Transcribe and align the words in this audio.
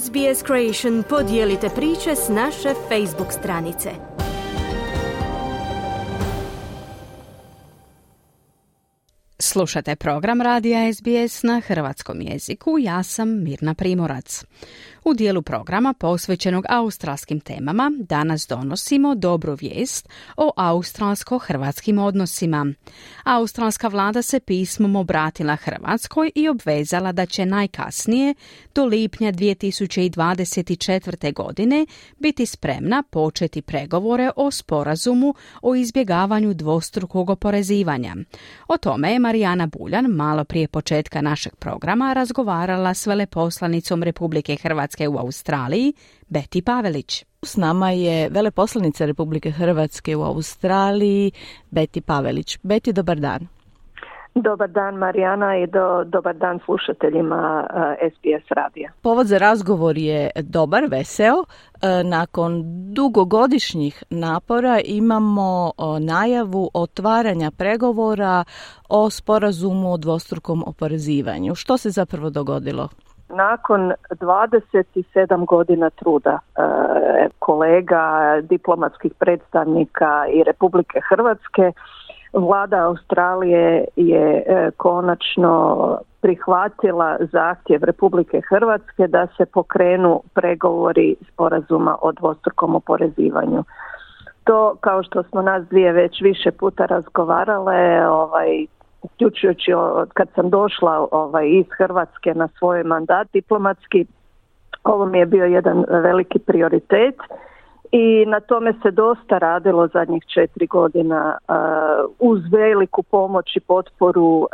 SBS 0.00 0.42
Creation 0.46 1.02
podijelite 1.08 1.68
priče 1.68 2.16
s 2.16 2.28
naše 2.28 2.68
Facebook 2.88 3.32
stranice. 3.32 3.90
Slušate 9.38 9.96
program 9.96 10.40
Radija 10.40 10.92
SBS 10.92 11.42
na 11.42 11.60
hrvatskom 11.66 12.20
jeziku. 12.20 12.76
Ja 12.78 13.02
sam 13.02 13.42
Mirna 13.42 13.74
Primorac. 13.74 14.44
U 15.04 15.14
dijelu 15.14 15.42
programa 15.42 15.94
posvećenog 15.94 16.64
australskim 16.68 17.40
temama 17.40 17.92
danas 17.98 18.46
donosimo 18.48 19.14
dobru 19.14 19.56
vijest 19.60 20.08
o 20.36 20.50
australsko-hrvatskim 20.56 21.98
odnosima. 21.98 22.66
Australska 23.24 23.88
vlada 23.88 24.22
se 24.22 24.40
pismom 24.40 24.96
obratila 24.96 25.56
Hrvatskoj 25.56 26.30
i 26.34 26.48
obvezala 26.48 27.12
da 27.12 27.26
će 27.26 27.46
najkasnije 27.46 28.34
do 28.74 28.84
lipnja 28.84 29.32
2024. 29.32 31.32
godine 31.32 31.86
biti 32.18 32.46
spremna 32.46 33.02
početi 33.10 33.62
pregovore 33.62 34.30
o 34.36 34.50
sporazumu 34.50 35.34
o 35.62 35.74
izbjegavanju 35.74 36.54
dvostrukog 36.54 37.30
oporezivanja. 37.30 38.16
O 38.68 38.76
tome 38.76 39.12
je 39.12 39.18
Marijana 39.18 39.66
Buljan 39.66 40.06
malo 40.06 40.44
prije 40.44 40.68
početka 40.68 41.20
našeg 41.20 41.56
programa 41.56 42.12
razgovarala 42.12 42.94
s 42.94 43.06
veleposlanicom 43.06 44.02
Republike 44.02 44.56
Hrvatske 44.56 44.91
Hrvatske 44.92 45.08
u 45.08 45.18
Australiji, 45.18 45.92
Beti 46.28 46.62
Pavelić. 46.62 47.24
S 47.42 47.56
nama 47.56 47.90
je 47.90 48.28
veleposlanica 48.28 49.06
Republike 49.06 49.50
Hrvatske 49.50 50.16
u 50.16 50.22
Australiji, 50.22 51.32
Beti 51.70 52.00
Pavelić. 52.00 52.58
Beti, 52.62 52.92
dobar 52.92 53.16
dan. 53.16 53.48
Dobar 54.34 54.68
dan 54.68 54.94
Marijana 54.94 55.56
i 55.56 55.66
do, 55.66 56.04
dobar 56.04 56.36
dan 56.36 56.58
slušateljima 56.64 57.66
uh, 57.70 57.82
eh, 58.00 58.10
SBS 58.10 58.48
radija. 58.50 58.92
Povod 59.02 59.26
za 59.26 59.38
razgovor 59.38 59.98
je 59.98 60.30
dobar, 60.42 60.84
veseo. 60.90 61.38
Uh, 61.38 61.46
nakon 62.04 62.62
dugogodišnjih 62.94 64.04
napora 64.10 64.80
imamo 64.84 65.72
uh, 65.78 66.00
najavu 66.00 66.70
otvaranja 66.74 67.50
pregovora 67.50 68.44
o 68.88 69.10
sporazumu 69.10 69.92
o 69.92 69.96
dvostrukom 69.96 70.64
oporezivanju. 70.66 71.54
Što 71.54 71.76
se 71.76 71.90
zapravo 71.90 72.30
dogodilo? 72.30 72.88
Nakon 73.32 73.92
27 74.10 75.46
godina 75.46 75.90
truda 75.90 76.38
e, 76.38 76.62
kolega, 77.38 78.36
diplomatskih 78.42 79.12
predstavnika 79.18 80.26
i 80.28 80.44
Republike 80.44 81.00
Hrvatske, 81.08 81.72
vlada 82.32 82.76
Australije 82.76 83.84
je 83.96 84.44
e, 84.46 84.70
konačno 84.76 85.98
prihvatila 86.20 87.16
zahtjev 87.20 87.84
Republike 87.84 88.40
Hrvatske 88.48 89.06
da 89.06 89.26
se 89.36 89.46
pokrenu 89.46 90.22
pregovori 90.34 91.16
sporazuma 91.32 91.96
o 92.00 92.12
dvostrukom 92.12 92.74
oporezivanju. 92.74 93.64
To, 94.44 94.76
kao 94.80 95.02
što 95.02 95.22
smo 95.22 95.42
nas 95.42 95.62
dvije 95.68 95.92
već 95.92 96.20
više 96.22 96.50
puta 96.50 96.86
razgovarale, 96.86 98.08
ovaj, 98.08 98.66
uključujući 99.02 99.72
kad 100.14 100.28
sam 100.34 100.50
došla 100.50 101.08
ovaj, 101.10 101.48
iz 101.48 101.66
Hrvatske 101.78 102.34
na 102.34 102.48
svoj 102.58 102.82
mandat 102.84 103.28
diplomatski, 103.32 104.06
ovo 104.84 105.06
mi 105.06 105.18
je 105.18 105.26
bio 105.26 105.44
jedan 105.44 105.84
veliki 105.88 106.38
prioritet 106.38 107.14
i 107.92 108.26
na 108.26 108.40
tome 108.40 108.72
se 108.82 108.90
dosta 108.90 109.38
radilo 109.38 109.88
zadnjih 109.88 110.22
četiri 110.34 110.66
godina 110.66 111.36
uh, 111.48 111.54
uz 112.18 112.40
veliku 112.52 113.02
pomoć 113.02 113.56
i 113.56 113.60
potporu 113.60 114.22
uh, 114.22 114.48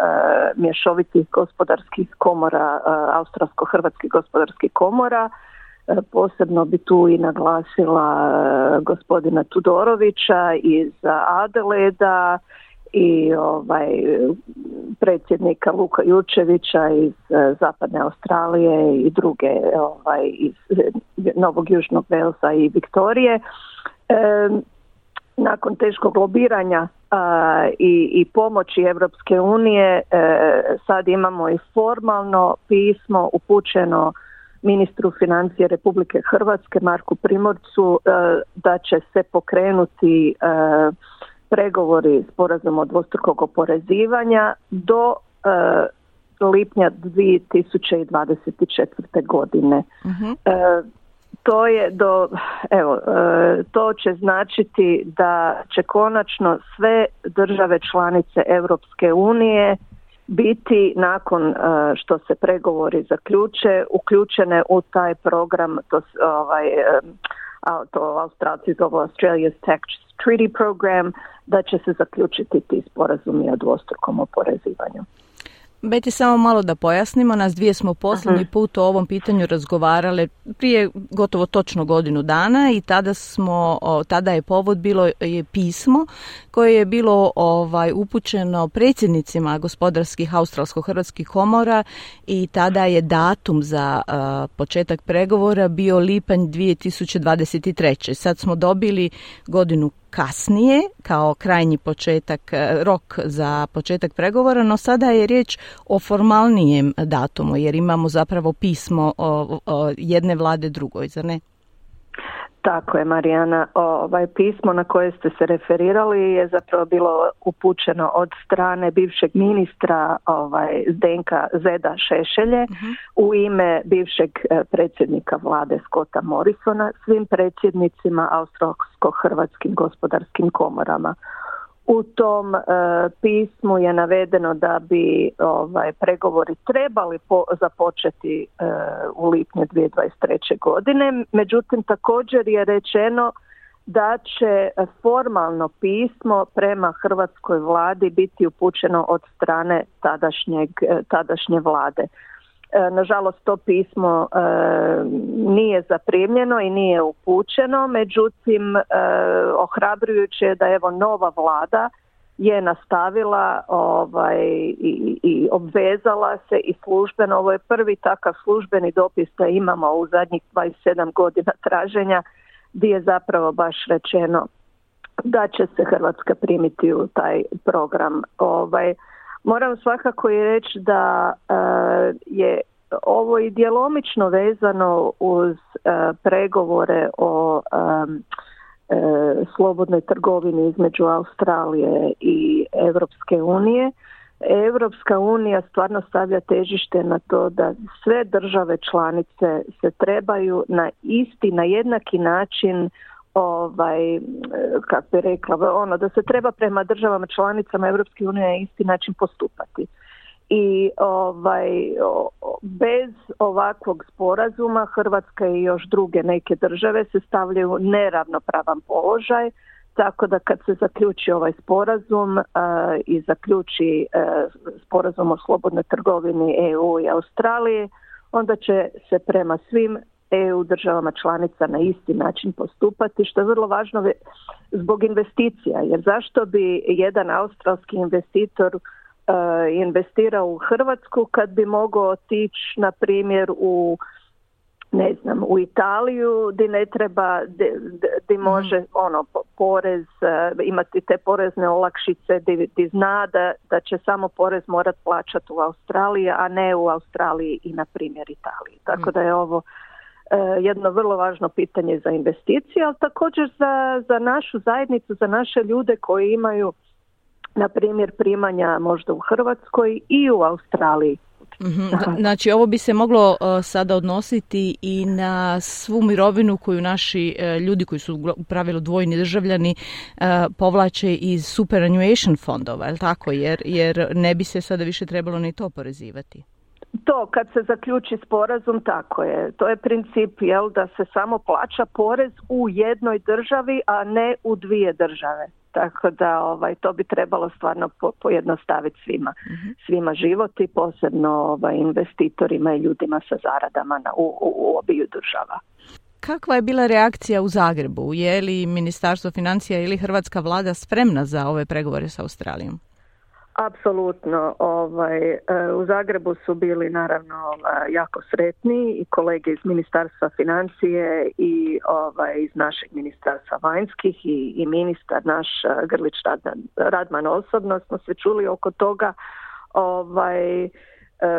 mješovitih 0.57 1.31
gospodarskih 1.31 2.09
komora, 2.19 2.81
uh, 2.87 3.17
australsko-hrvatskih 3.19 4.11
gospodarskih 4.11 4.71
komora. 4.73 5.31
Posebno 6.13 6.65
bi 6.65 6.79
tu 6.79 7.09
i 7.09 7.19
naglasila 7.19 8.31
gospodina 8.83 9.45
Tudorovića 9.45 10.53
iz 10.63 10.93
Adeleda, 11.29 12.39
i 12.93 13.35
ovaj 13.35 13.89
predsjednika 15.01 15.73
Luka 15.73 16.03
Jučevića 16.03 16.89
iz 16.89 17.13
e, 17.31 17.55
Zapadne 17.61 18.01
Australije 18.01 18.97
i 18.97 19.11
druge 19.11 19.53
ovaj 19.77 20.31
iz 20.39 20.55
e, 20.79 20.91
Novog 21.37 21.71
Južnog 21.71 22.05
Velsa 22.09 22.53
i 22.53 22.69
Viktorije. 22.69 23.41
E, 24.09 24.15
nakon 25.37 25.77
teškog 25.77 26.17
lobiranja 26.17 26.89
i, 27.79 28.11
i 28.13 28.25
pomoći 28.25 28.81
Europske 28.81 29.41
unije 29.41 30.03
sad 30.87 31.09
imamo 31.09 31.49
i 31.51 31.59
formalno 31.75 32.57
pismo 32.69 33.31
upućeno 33.33 34.13
ministru 34.63 35.13
financije 35.19 35.69
Republike 35.69 36.21
Hrvatske 36.31 36.79
Marku 36.83 37.15
Primorcu 37.15 38.01
da 38.55 38.79
će 38.79 39.01
se 39.13 39.23
pokrenuti 39.23 40.35
pregovori 41.51 42.25
sporazum 42.33 42.79
od 42.79 42.89
dvostrukog 42.89 43.43
oporezivanja 43.43 44.55
do 44.71 45.11
uh, 45.11 45.17
lipnja 46.51 46.91
2024. 46.91 49.27
godine. 49.27 49.83
Uh-huh. 50.05 50.37
to 51.43 51.67
je 51.67 51.91
do, 51.91 52.29
evo, 52.71 52.93
uh, 52.93 53.01
to 53.71 53.93
će 53.93 54.15
značiti 54.15 55.05
da 55.17 55.63
će 55.75 55.83
konačno 55.83 56.59
sve 56.77 57.07
države 57.25 57.79
članice 57.91 58.43
Europske 58.47 59.13
unije 59.13 59.77
biti 60.27 60.93
nakon 60.97 61.55
što 61.97 62.19
se 62.19 62.35
pregovori 62.35 63.03
zaključe 63.03 63.85
uključene 63.91 64.63
u 64.69 64.81
taj 64.81 65.15
program 65.15 65.79
to 65.91 66.01
ovaj 66.23 66.65
to 67.91 68.01
Australci 68.01 68.75
zovu 68.79 68.99
Australia's 68.99 69.55
Tax 69.61 69.81
Treaty 70.25 70.49
Program 70.53 71.13
da 71.47 71.63
će 71.63 71.79
se 71.85 71.93
zaključiti 71.99 72.61
ti 72.61 72.83
sporazumi 72.91 73.51
o 73.51 73.57
dvostrukom 73.57 74.21
oporezivanju. 74.21 75.03
Beti, 75.83 76.11
samo 76.11 76.37
malo 76.37 76.63
da 76.63 76.75
pojasnimo, 76.75 77.37
nas 77.37 77.55
dvije 77.55 77.75
smo 77.75 77.95
posljednji 77.95 78.47
put 78.47 78.79
o 78.79 78.85
ovom 78.85 79.07
pitanju 79.07 79.47
razgovarale 79.47 80.29
prije 80.59 80.91
gotovo 80.95 81.47
točno 81.47 81.85
godinu 81.85 82.23
dana 82.23 82.71
i 82.75 82.81
tada 82.81 83.15
smo, 83.15 83.79
tada 84.09 84.33
je 84.33 84.43
povod 84.43 84.79
bilo 84.79 85.11
je 85.21 85.45
pismo 85.45 86.07
koje 86.51 86.75
je 86.75 86.85
bilo 86.85 87.33
ovaj 87.37 87.93
upućeno 87.95 88.69
predsjednicima 88.69 89.59
gospodarskih 89.59 90.35
australsko-hrvatskih 90.35 91.29
komora 91.29 91.85
i 92.27 92.49
tada 92.53 92.85
je 92.85 93.01
datum 93.01 93.63
za 93.63 94.03
početak 94.57 95.03
pregovora 95.03 95.69
bio 95.69 95.99
lipanj 95.99 96.41
2023. 96.41 98.15
Sad 98.15 98.39
smo 98.39 98.55
dobili 98.55 99.11
godinu 99.47 99.91
kasnije 100.11 100.81
kao 101.03 101.35
krajnji 101.35 101.79
početak, 101.79 102.53
e, 102.53 102.85
rok 102.85 103.19
za 103.25 103.67
početak 103.75 104.15
pregovora, 104.15 104.63
no 104.63 104.77
sada 104.77 105.07
je 105.07 105.27
riječ 105.27 105.59
o 105.87 105.99
formalnijem 105.99 106.93
datumu 106.97 107.57
jer 107.57 107.75
imamo 107.75 108.09
zapravo 108.09 108.53
pismo 108.53 109.13
o, 109.19 109.59
o 109.67 109.93
jedne 109.97 110.35
vlade 110.37 110.71
drugoj, 110.71 111.09
zar 111.09 111.25
ne? 111.25 111.41
Tako 112.63 112.99
je 112.99 113.05
Marijana, 113.05 113.67
ovaj 113.75 114.27
pismo 114.27 114.73
na 114.73 114.85
koje 114.85 115.13
ste 115.13 115.31
se 115.39 115.47
referirali 115.47 116.33
je 116.33 116.49
zapravo 116.49 116.85
bilo 116.85 117.31
upućeno 117.45 118.11
od 118.15 118.31
strane 118.45 118.91
bivšeg 118.91 119.31
ministra 119.35 120.17
ovaj 120.27 120.85
Zdenka 120.89 121.47
Zeda 121.53 121.95
Šešelje 122.09 122.63
mhm. 122.65 122.93
u 123.17 123.35
ime 123.35 123.83
bivšeg 123.85 124.31
e, 124.51 124.65
predsjednika 124.71 125.37
vlade 125.43 125.79
Skota 125.85 126.21
Morrisona 126.23 126.93
svim 127.05 127.27
predsjednicima 127.27 128.29
australsko-hrvatskim 129.01 129.75
gospodarskim 129.75 130.51
komorama. 130.51 131.15
U 131.87 132.03
tom 132.03 132.55
e, 132.55 132.61
pismu 133.21 133.79
je 133.79 133.93
navedeno 133.93 134.55
da 134.55 134.79
bi 134.89 135.31
ovaj 135.39 135.93
pregovori 135.93 136.55
trebali 136.67 137.19
započeti 137.61 138.43
e, 138.43 138.65
u 139.15 139.29
lipnju 139.31 139.63
2023. 139.63 140.59
godine, 140.61 141.25
međutim 141.33 141.83
također 141.83 142.49
je 142.49 142.65
rečeno 142.65 143.33
da 143.87 144.19
će 144.19 144.71
formalno 145.03 145.69
pismo 145.69 146.45
prema 146.55 146.93
hrvatskoj 147.03 147.59
vladi 147.59 148.11
biti 148.11 148.47
upućeno 148.47 149.05
od 149.09 149.21
strane 149.37 149.85
tadašnjeg, 150.01 150.71
e, 150.83 151.03
tadašnje 151.09 151.61
vlade. 151.61 152.07
E, 152.73 152.91
nažalost 152.91 153.39
to 153.45 153.57
pismo 153.57 154.29
e, 154.33 154.39
nije 155.37 155.83
zaprimljeno 155.89 156.61
i 156.61 156.71
nije 156.71 157.03
upućeno, 157.03 157.87
međutim 157.87 158.77
e, 158.77 158.83
ohrabrujuće 159.57 160.45
je 160.45 160.55
da 160.55 160.69
evo 160.69 160.91
nova 160.91 161.33
vlada 161.37 161.91
je 162.39 162.61
nastavila 162.61 163.61
ovaj, 163.69 164.39
i, 164.79 165.21
i 165.23 165.49
obvezala 165.53 166.39
se 166.49 166.57
i 166.65 166.75
službeno, 166.85 167.37
ovo 167.37 167.53
je 167.53 167.59
prvi 167.59 167.97
takav 167.97 168.33
službeni 168.45 168.93
dopis 168.93 169.29
da 169.39 169.47
imamo 169.47 169.93
u 169.93 170.07
zadnjih 170.07 170.43
27 170.53 171.13
godina 171.13 171.53
traženja 171.63 172.23
gdje 172.73 172.89
je 172.89 173.01
zapravo 173.01 173.53
baš 173.53 173.77
rečeno 173.89 174.47
da 175.25 175.49
će 175.49 175.67
se 175.77 175.85
Hrvatska 175.85 176.35
primiti 176.35 176.93
u 176.93 177.07
taj 177.07 177.43
program. 177.65 178.23
Ovaj, 178.39 178.95
Moram 179.45 179.77
svakako 179.77 180.31
i 180.31 180.45
reći 180.45 180.81
da 180.81 181.33
e, 181.49 181.55
je 182.27 182.61
ovo 183.07 183.39
je 183.39 183.51
djelomično 183.51 184.29
vezano 184.29 185.13
uz 185.21 185.57
pregovore 186.23 187.11
o 187.19 187.61
slobodnoj 189.57 190.01
trgovini 190.01 190.69
između 190.69 191.05
Australije 191.05 192.13
i 192.21 192.67
Europske 192.73 193.43
unije. 193.43 193.91
Europska 194.41 195.19
unija 195.19 195.63
stvarno 195.71 196.03
stavlja 196.09 196.41
težište 196.41 197.03
na 197.03 197.19
to 197.19 197.51
da 197.51 197.75
sve 198.05 198.25
države 198.25 198.77
članice 198.91 199.63
se 199.81 199.91
trebaju 199.91 200.65
na 200.69 200.91
isti, 201.03 201.51
na 201.51 201.65
jednaki 201.65 202.19
način 202.19 202.91
ovaj, 203.35 204.21
kako 204.87 205.07
bi 205.13 205.21
rekla, 205.21 205.75
ono, 205.75 205.97
da 205.97 206.09
se 206.09 206.23
treba 206.23 206.53
prema 206.53 206.85
državama 206.85 207.27
članicama 207.27 207.89
Europske 207.89 208.29
unije 208.29 208.49
na 208.49 208.57
isti 208.57 208.85
način 208.85 209.15
postupati. 209.15 209.87
I 210.49 210.91
ovaj, 210.97 211.71
bez 212.63 213.15
ovakvog 213.39 214.05
sporazuma 214.09 214.87
Hrvatska 214.95 215.47
i 215.47 215.63
još 215.63 215.83
druge 215.87 216.23
neke 216.23 216.57
države 216.57 217.05
se 217.05 217.21
stavljaju 217.21 217.79
neravnopravan 217.81 218.81
položaj, 218.81 219.51
tako 219.95 220.27
da 220.27 220.39
kad 220.39 220.59
se 220.67 220.75
zaključi 220.75 221.33
ovaj 221.33 221.53
sporazum 221.53 222.39
i 223.07 223.21
zaključi 223.21 224.07
uh, 224.07 224.53
sporazum 224.87 225.33
o 225.33 225.37
slobodnoj 225.47 225.83
trgovini 225.83 226.71
EU 226.71 227.01
i 227.01 227.09
Australije, 227.09 227.89
onda 228.33 228.57
će 228.57 228.89
se 229.09 229.19
prema 229.19 229.59
svim 229.71 229.99
EU 230.31 230.65
državama 230.65 231.13
članica 231.23 231.67
na 231.67 231.79
isti 231.79 232.15
način 232.15 232.53
postupati, 232.53 233.25
što 233.25 233.41
je 233.41 233.47
vrlo 233.47 233.67
važno 233.67 234.11
zbog 234.73 235.05
investicija, 235.05 235.81
jer 235.81 236.01
zašto 236.01 236.45
bi 236.45 236.83
jedan 236.87 237.31
australski 237.31 237.97
investitor 237.97 238.75
uh, 238.75 238.83
investirao 239.73 240.47
u 240.47 240.59
Hrvatsku 240.59 241.29
kad 241.31 241.51
bi 241.51 241.67
mogao 241.67 242.09
otići 242.09 242.81
na 242.81 242.93
primjer 242.93 243.51
u 243.51 243.99
ne 244.93 245.15
znam, 245.23 245.45
u 245.49 245.59
Italiju 245.59 246.51
di 246.53 246.69
ne 246.69 246.87
treba, 246.87 247.41
di, 248.29 248.35
mhm. 248.35 248.43
može 248.43 248.85
ono 248.95 249.25
porez, 249.57 250.07
e, 250.23 250.53
imati 250.65 251.01
te 251.01 251.17
porezne 251.17 251.69
olakšice, 251.69 252.41
di, 252.77 252.89
zna 252.89 253.27
da, 253.27 253.53
da 253.71 253.81
će 253.81 253.99
samo 254.05 254.29
porez 254.29 254.63
morat 254.67 254.97
plaćati 255.05 255.47
u 255.53 255.61
Australiji, 255.61 256.31
a 256.31 256.49
ne 256.49 256.75
u 256.75 256.89
Australiji 256.89 257.61
i 257.63 257.73
na 257.73 257.85
primjer 257.85 258.31
Italiji. 258.31 258.79
Tako 258.85 259.11
mhm. 259.11 259.11
da 259.11 259.21
je 259.21 259.35
ovo 259.35 259.59
e, 259.59 259.88
jedno 260.61 260.91
vrlo 260.91 261.17
važno 261.17 261.49
pitanje 261.49 262.01
za 262.05 262.11
investicije, 262.11 262.85
ali 262.85 262.95
također 263.01 263.51
za, 263.59 264.03
za 264.09 264.19
našu 264.19 264.59
zajednicu, 264.59 265.15
za 265.15 265.27
naše 265.27 265.61
ljude 265.61 265.97
koji 265.97 266.33
imaju 266.33 266.73
na 267.55 267.69
primjer 267.69 268.11
primanja 268.19 268.79
možda 268.79 269.13
u 269.13 269.19
Hrvatskoj 269.19 270.01
i 270.09 270.31
u 270.31 270.43
Australiji 270.43 271.19
Mhm. 271.63 271.89
Znači 272.19 272.51
ovo 272.51 272.67
bi 272.67 272.79
se 272.79 272.93
moglo 272.95 273.31
uh, 273.31 273.65
sada 273.65 273.97
odnositi 273.97 274.77
i 274.83 275.07
na 275.07 275.61
svu 275.61 276.03
mirovinu 276.03 276.57
koju 276.57 276.81
naši 276.81 277.37
uh, 277.39 277.63
ljudi 277.63 277.85
koji 277.85 277.99
su 277.99 278.35
u 278.37 278.45
pravilu 278.45 278.81
dvojni 278.81 279.17
državljani 279.17 279.75
uh, 280.21 280.27
povlače 280.57 281.15
iz 281.15 281.47
superannuation 281.47 282.37
fondova, 282.37 282.87
je 282.87 282.97
tako? 282.97 283.33
Jer, 283.33 283.63
jer 283.65 284.13
ne 284.15 284.35
bi 284.35 284.45
se 284.45 284.61
sada 284.61 284.85
više 284.85 285.07
trebalo 285.07 285.39
ni 285.39 285.53
to 285.53 285.71
porezivati. 285.71 286.43
To 287.05 287.27
kad 287.27 287.47
se 287.53 287.63
zaključi 287.63 288.19
sporazum 288.27 288.81
tako 288.81 289.23
je. 289.23 289.53
To 289.53 289.69
je 289.69 289.77
princip 289.77 290.43
jel 290.43 290.71
da 290.71 290.89
se 290.97 291.05
samo 291.13 291.39
plaća 291.39 291.87
porez 291.95 292.33
u 292.49 292.69
jednoj 292.69 293.19
državi, 293.19 293.81
a 293.87 294.05
ne 294.05 294.35
u 294.45 294.57
dvije 294.57 294.93
države. 294.93 295.47
Tako 295.73 296.11
da 296.11 296.43
ovaj, 296.45 296.75
to 296.75 296.93
bi 296.93 297.05
trebalo 297.05 297.51
stvarno 297.57 297.89
po, 298.01 298.13
pojednostaviti 298.23 299.01
svima, 299.05 299.35
mhm. 299.47 299.69
svima 299.87 300.15
život 300.15 300.61
i 300.61 300.67
posebno 300.67 301.31
ovaj, 301.31 301.77
investitorima 301.77 302.75
i 302.75 302.79
ljudima 302.79 303.21
sa 303.29 303.37
zaradama 303.43 303.99
na, 304.05 304.11
u, 304.17 304.27
u, 304.41 304.55
u 304.57 304.79
obiju 304.79 305.07
država. 305.13 305.59
Kakva 306.21 306.55
je 306.55 306.63
bila 306.63 306.87
reakcija 306.87 307.43
u 307.43 307.49
Zagrebu? 307.49 308.15
Je 308.15 308.41
li 308.41 308.67
Ministarstvo 308.67 309.31
financija 309.31 309.81
ili 309.81 309.97
Hrvatska 309.97 310.41
vlada 310.41 310.75
spremna 310.75 311.25
za 311.25 311.49
ove 311.49 311.67
pregovore 311.67 312.09
sa 312.09 312.23
Australijom? 312.23 312.81
Apsolutno. 313.59 314.55
Ovaj, 314.59 315.19
e, 315.31 315.39
u 315.75 315.87
Zagrebu 315.87 316.35
su 316.47 316.55
bili 316.55 316.91
naravno 316.91 317.35
ovaj, 317.35 317.93
jako 317.93 318.23
sretni 318.31 318.93
i 318.93 319.05
kolege 319.05 319.53
iz 319.53 319.59
Ministarstva 319.65 320.31
financije 320.37 321.31
i 321.39 321.81
ovaj, 321.89 322.35
iz 322.39 322.51
našeg 322.55 322.89
Ministarstva 322.93 323.59
vanjskih 323.63 324.27
i, 324.27 324.55
i 324.57 324.67
ministar 324.67 325.27
naš 325.27 325.49
e, 325.65 325.87
Grlić 325.87 326.15
Radman, 326.25 326.63
Radman 326.77 327.27
osobno 327.27 327.81
smo 327.81 327.99
se 327.99 328.15
čuli 328.15 328.47
oko 328.47 328.71
toga. 328.71 329.13
Ovaj, 329.75 330.65
e, 330.65 330.71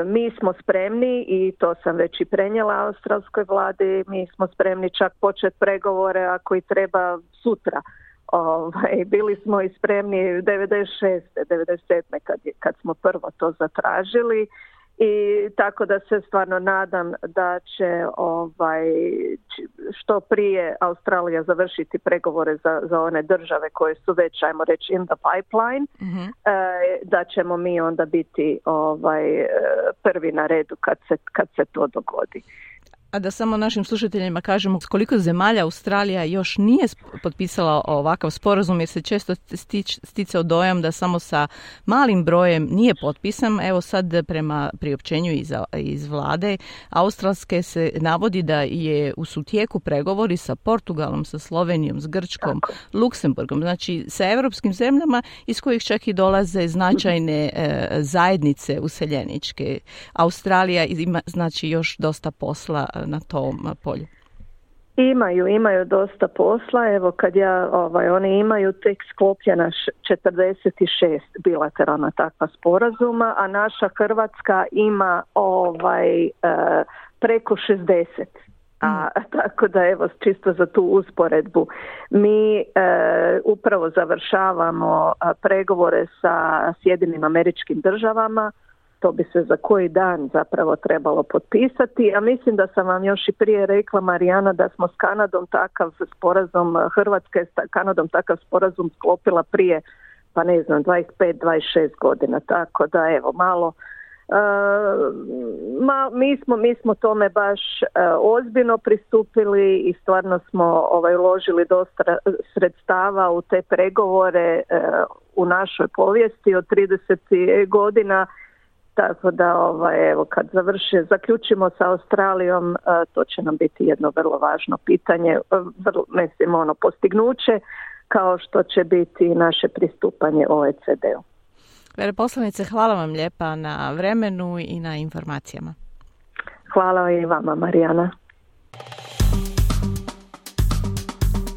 mi 0.05 0.31
smo 0.39 0.53
spremni 0.63 1.25
i 1.27 1.53
to 1.59 1.75
sam 1.83 1.95
već 1.95 2.21
i 2.21 2.25
prenijela 2.25 2.85
australskoj 2.85 3.43
vladi, 3.47 4.03
mi 4.07 4.27
smo 4.35 4.47
spremni 4.47 4.89
čak 4.89 5.13
početi 5.21 5.57
pregovore 5.59 6.25
ako 6.25 6.55
i 6.55 6.61
treba 6.61 7.17
sutra 7.43 7.81
Ovaj, 8.31 9.05
bili 9.05 9.35
smo 9.43 9.61
i 9.61 9.69
spremni 9.69 10.17
96. 10.17 11.21
97. 11.35 12.01
Kad, 12.23 12.39
kad 12.59 12.75
smo 12.81 12.93
prvo 12.93 13.29
to 13.37 13.51
zatražili 13.51 14.47
i 14.99 15.49
tako 15.55 15.85
da 15.85 15.99
se 15.99 16.21
stvarno 16.27 16.59
nadam 16.59 17.13
da 17.27 17.59
će 17.59 18.05
ovaj 18.17 18.83
što 19.91 20.19
prije 20.19 20.75
Australija 20.79 21.43
završiti 21.43 21.99
pregovore 21.99 22.55
za, 22.55 22.81
za 22.83 23.01
one 23.01 23.21
države 23.21 23.69
koje 23.69 23.95
su 23.95 24.13
već 24.13 24.43
ajmo 24.43 24.63
reći 24.63 24.93
in 24.93 25.07
the 25.07 25.15
pipeline 25.15 25.85
mhm. 26.01 26.23
e, 26.23 26.29
da 27.03 27.23
ćemo 27.23 27.57
mi 27.57 27.81
onda 27.81 28.05
biti 28.05 28.59
ovaj 28.65 29.41
e, 29.41 29.47
prvi 30.03 30.31
na 30.31 30.47
redu 30.47 30.75
kad 30.79 30.97
se, 31.07 31.17
kad 31.31 31.47
se 31.55 31.65
to 31.65 31.87
dogodi. 31.87 32.41
A 33.11 33.19
da 33.19 33.31
samo 33.31 33.57
našim 33.57 33.83
slušateljima 33.83 34.41
kažemo 34.41 34.79
koliko 34.89 35.17
zemalja 35.17 35.63
Australija 35.63 36.23
još 36.23 36.57
nije 36.57 36.87
potpisala 37.23 37.81
ovakav 37.87 38.29
sporazum 38.29 38.79
jer 38.79 38.89
se 38.89 39.01
često 39.01 39.35
stič, 39.35 39.99
sticao 40.03 40.43
dojam 40.43 40.81
da 40.81 40.91
samo 40.91 41.19
sa 41.19 41.47
malim 41.85 42.25
brojem 42.25 42.67
nije 42.71 42.93
potpisan. 43.01 43.59
Evo 43.59 43.81
sad 43.81 44.25
prema 44.27 44.69
priopćenju 44.79 45.31
iz, 45.31 45.53
iz 45.77 46.07
vlade 46.07 46.57
australske 46.89 47.63
se 47.63 47.91
navodi 47.95 48.41
da 48.41 48.61
je 48.61 49.13
u 49.17 49.25
sutijeku 49.25 49.79
pregovori 49.79 50.37
sa 50.37 50.55
Portugalom, 50.55 51.25
sa 51.25 51.39
Slovenijom, 51.39 52.01
s 52.01 52.07
Grčkom, 52.07 52.61
Luksemburgom, 52.93 53.61
znači 53.61 54.05
sa 54.07 54.31
europskim 54.31 54.73
zemljama 54.73 55.23
iz 55.47 55.61
kojih 55.61 55.83
čak 55.83 56.07
i 56.07 56.13
dolaze 56.13 56.67
značajne 56.67 57.49
e, 57.53 57.87
zajednice 57.99 58.79
useljeničke. 58.79 59.79
Australija 60.13 60.85
ima 60.85 61.21
znači 61.25 61.69
još 61.69 61.97
dosta 61.97 62.31
posla 62.31 62.87
na 63.05 63.19
tom 63.19 63.55
polju? 63.83 64.05
Imaju, 64.99 65.47
imaju 65.47 65.85
dosta 65.85 66.27
posla. 66.27 66.89
Evo 66.89 67.11
kad 67.11 67.35
ja, 67.35 67.69
ovaj, 67.71 68.09
oni 68.09 68.39
imaju 68.39 68.73
tek 68.73 69.03
sklopljena 69.13 69.71
46 70.09 71.19
bilateralna 71.43 72.11
takva 72.11 72.47
sporazuma, 72.47 73.35
a 73.37 73.47
naša 73.47 73.89
Hrvatska 73.97 74.65
ima 74.71 75.23
ovaj 75.33 76.25
e, 76.25 76.29
preko 77.19 77.55
60. 77.69 78.05
A, 78.81 79.07
mm. 79.07 79.23
tako 79.37 79.67
da 79.67 79.85
evo 79.85 80.07
čisto 80.23 80.53
za 80.53 80.65
tu 80.65 80.81
usporedbu 80.81 81.67
mi 82.09 82.59
e, 82.59 82.63
upravo 83.45 83.89
završavamo 83.89 85.13
pregovore 85.41 86.05
sa 86.21 86.73
Sjedinim 86.81 87.23
američkim 87.23 87.81
državama 87.81 88.51
to 88.99 89.11
bi 89.11 89.23
se 89.33 89.43
za 89.43 89.57
koji 89.57 89.89
dan 89.89 90.29
zapravo 90.33 90.75
trebalo 90.75 91.23
potpisati, 91.23 92.13
a 92.15 92.19
mislim 92.19 92.55
da 92.55 92.67
sam 92.67 92.87
vam 92.87 93.03
još 93.03 93.27
i 93.27 93.31
prije 93.31 93.65
rekla 93.65 94.01
Marijana 94.01 94.53
da 94.53 94.69
smo 94.69 94.87
s 94.87 94.95
Kanadom 94.97 95.47
takav 95.47 95.91
sporazum, 96.15 96.77
Hrvatska 96.95 97.39
je 97.39 97.45
s 97.45 97.49
Kanadom 97.69 98.07
takav 98.07 98.37
sporazum 98.37 98.89
sklopila 98.95 99.43
prije 99.43 99.81
pa 100.33 100.43
ne 100.43 100.63
znam 100.63 100.83
25-26 100.83 101.89
godina, 101.99 102.39
tako 102.39 102.87
da 102.87 103.09
evo 103.09 103.31
malo 103.31 103.73
Uh, 104.29 104.35
ma, 105.81 106.09
mi, 106.13 106.37
smo, 106.37 106.57
mi 106.57 106.75
smo 106.75 106.95
tome 106.95 107.29
baš 107.29 107.59
uh, 107.81 108.01
ozbiljno 108.21 108.77
pristupili 108.77 109.77
i 109.77 109.93
stvarno 110.01 110.39
smo 110.49 110.87
ovaj, 110.91 111.15
uložili 111.15 111.65
dosta 111.69 112.17
sredstava 112.53 113.31
u 113.31 113.41
te 113.41 113.61
pregovore 113.61 114.61
uh, 114.69 115.17
u 115.35 115.45
našoj 115.45 115.87
povijesti 115.87 116.55
od 116.55 116.67
30 116.67 117.67
godina 117.67 118.25
tako 118.99 119.31
da 119.31 119.57
ovaj, 119.57 120.11
evo 120.11 120.25
kad 120.25 120.45
završi, 120.53 120.97
zaključimo 121.09 121.69
sa 121.77 121.89
Australijom, 121.89 122.75
e, 122.75 122.77
to 123.13 123.23
će 123.23 123.41
nam 123.41 123.57
biti 123.57 123.83
jedno 123.83 124.11
vrlo 124.15 124.37
važno 124.37 124.77
pitanje, 124.85 125.31
e, 125.31 125.39
vrlo, 125.85 126.03
mislim 126.09 126.55
ono 126.55 126.73
postignuće 126.73 127.59
kao 128.07 128.37
što 128.37 128.63
će 128.63 128.83
biti 128.83 129.35
naše 129.35 129.67
pristupanje 129.67 130.45
OECD-u. 130.49 131.23
Veleposlanice, 131.97 132.63
hvala 132.63 132.93
vam 132.93 133.11
lijepa 133.11 133.55
na 133.55 133.91
vremenu 133.97 134.59
i 134.59 134.79
na 134.79 134.95
informacijama. 134.95 135.73
Hvala 136.73 137.11
i 137.11 137.25
vama, 137.25 137.55
Marijana. 137.55 138.11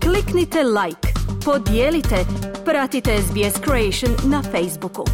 Kliknite 0.05 0.59
like, 0.63 1.09
podijelite, 1.45 2.17
pratite 2.65 3.11
SBS 3.11 3.65
Creation 3.65 4.13
na 4.33 4.43
Facebooku. 4.43 5.05